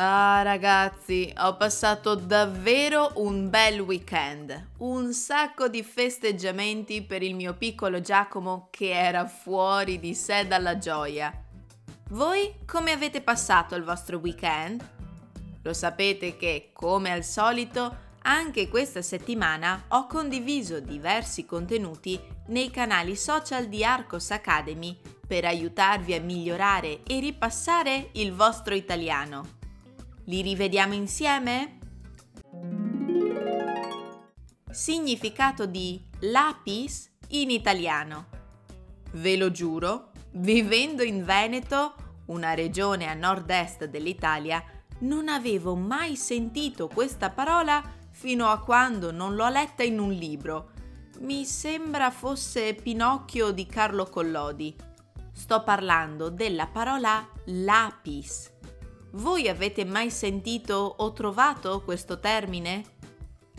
[0.00, 7.54] Ah ragazzi, ho passato davvero un bel weekend, un sacco di festeggiamenti per il mio
[7.54, 11.32] piccolo Giacomo che era fuori di sé dalla gioia.
[12.10, 14.88] Voi come avete passato il vostro weekend?
[15.64, 23.16] Lo sapete che, come al solito, anche questa settimana ho condiviso diversi contenuti nei canali
[23.16, 29.57] social di Arcos Academy per aiutarvi a migliorare e ripassare il vostro italiano.
[30.28, 31.78] Li rivediamo insieme?
[34.70, 38.26] Significato di lapis in italiano.
[39.12, 41.94] Ve lo giuro, vivendo in Veneto,
[42.26, 44.62] una regione a nord-est dell'Italia,
[44.98, 50.72] non avevo mai sentito questa parola fino a quando non l'ho letta in un libro.
[51.20, 54.76] Mi sembra fosse Pinocchio di Carlo Collodi.
[55.32, 58.56] Sto parlando della parola lapis.
[59.12, 62.84] Voi avete mai sentito o trovato questo termine?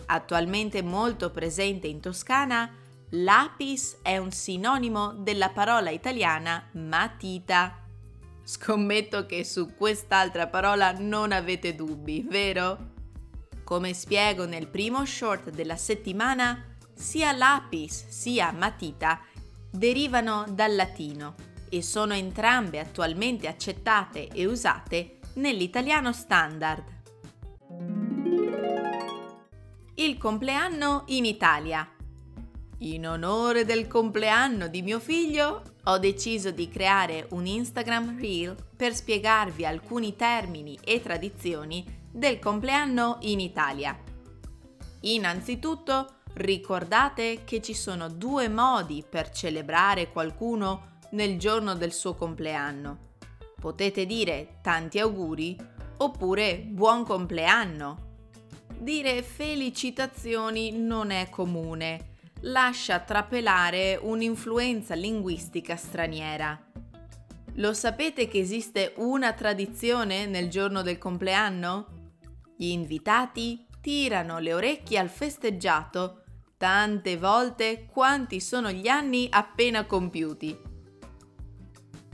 [0.06, 2.72] Attualmente molto presente in Toscana,
[3.11, 7.83] lapis è un sinonimo della parola italiana matita.
[8.44, 12.97] Scommetto che su quest'altra parola non avete dubbi, vero?
[13.63, 19.22] Come spiego nel primo short della settimana, sia lapis sia matita
[19.72, 21.36] derivano dal latino
[21.69, 26.83] e sono entrambe attualmente accettate e usate nell'italiano standard.
[29.95, 31.89] Il compleanno in Italia.
[32.79, 38.94] In onore del compleanno di mio figlio, ho deciso di creare un Instagram Reel per
[38.94, 43.97] spiegarvi alcuni termini e tradizioni del compleanno in Italia.
[45.01, 53.07] Innanzitutto, ricordate che ci sono due modi per celebrare qualcuno nel giorno del suo compleanno
[53.59, 55.58] Potete dire tanti auguri
[55.97, 58.08] oppure buon compleanno.
[58.78, 66.58] Dire felicitazioni non è comune, lascia trapelare un'influenza linguistica straniera.
[67.56, 71.88] Lo sapete che esiste una tradizione nel giorno del compleanno?
[72.56, 76.24] Gli invitati tirano le orecchie al festeggiato
[76.56, 80.69] tante volte quanti sono gli anni appena compiuti.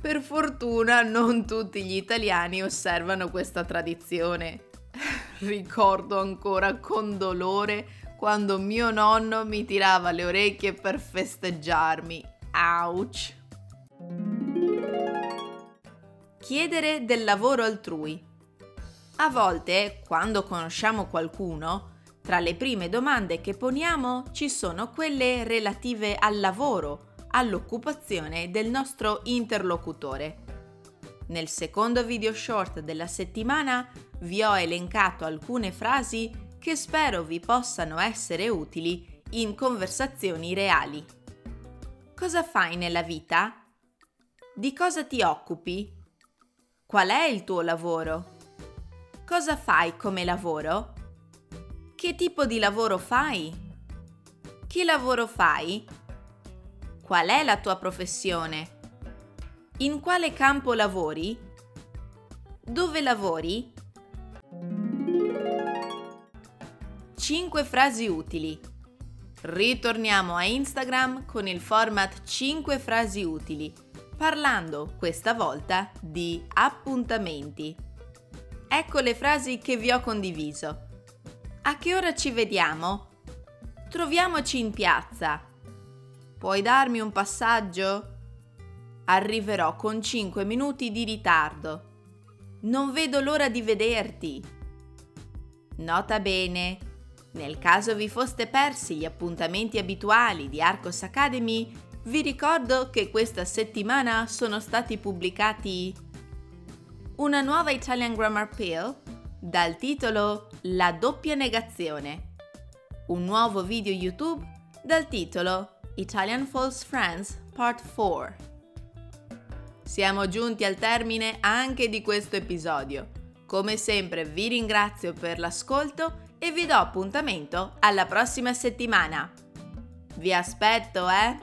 [0.05, 4.65] Per fortuna non tutti gli italiani osservano questa tradizione.
[5.39, 12.23] Ricordo ancora con dolore quando mio nonno mi tirava le orecchie per festeggiarmi.
[12.53, 13.33] Ouch!
[16.37, 18.23] Chiedere del lavoro altrui.
[19.15, 26.15] A volte, quando conosciamo qualcuno, tra le prime domande che poniamo ci sono quelle relative
[26.15, 30.43] al lavoro all'occupazione del nostro interlocutore.
[31.27, 37.99] Nel secondo video short della settimana vi ho elencato alcune frasi che spero vi possano
[37.99, 41.03] essere utili in conversazioni reali.
[42.15, 43.65] Cosa fai nella vita?
[44.55, 45.93] Di cosa ti occupi?
[46.85, 48.31] Qual è il tuo lavoro?
[49.25, 50.93] Cosa fai come lavoro?
[51.95, 53.53] Che tipo di lavoro fai?
[54.65, 55.85] Che lavoro fai?
[57.05, 58.79] Qual è la tua professione?
[59.77, 61.39] In quale campo lavori?
[62.59, 63.71] Dove lavori?
[67.15, 68.59] 5 frasi utili.
[69.41, 73.71] Ritorniamo a Instagram con il format 5 frasi utili,
[74.17, 77.75] parlando questa volta di appuntamenti.
[78.67, 80.87] Ecco le frasi che vi ho condiviso.
[81.61, 83.09] A che ora ci vediamo?
[83.91, 85.53] Troviamoci in piazza.
[86.37, 88.13] Puoi darmi un passaggio?
[89.05, 91.93] Arriverò con 5 minuti di ritardo.
[92.61, 94.43] Non vedo l'ora di vederti.
[95.77, 96.77] Nota bene,
[97.31, 101.71] nel caso vi foste persi gli appuntamenti abituali di Arcos Academy,
[102.03, 105.93] vi ricordo che questa settimana sono stati pubblicati
[107.17, 108.95] una nuova Italian Grammar Pill
[109.39, 112.35] dal titolo La doppia negazione,
[113.07, 114.45] un nuovo video YouTube
[114.83, 118.35] dal titolo Italian False Friends Part 4.
[119.83, 123.11] Siamo giunti al termine anche di questo episodio.
[123.45, 129.31] Come sempre vi ringrazio per l'ascolto e vi do appuntamento alla prossima settimana.
[130.15, 131.37] Vi aspetto, eh?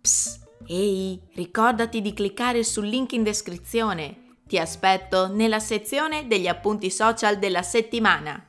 [0.00, 4.36] Psst, ehi, ricordati di cliccare sul link in descrizione.
[4.46, 8.47] Ti aspetto nella sezione degli appunti social della settimana.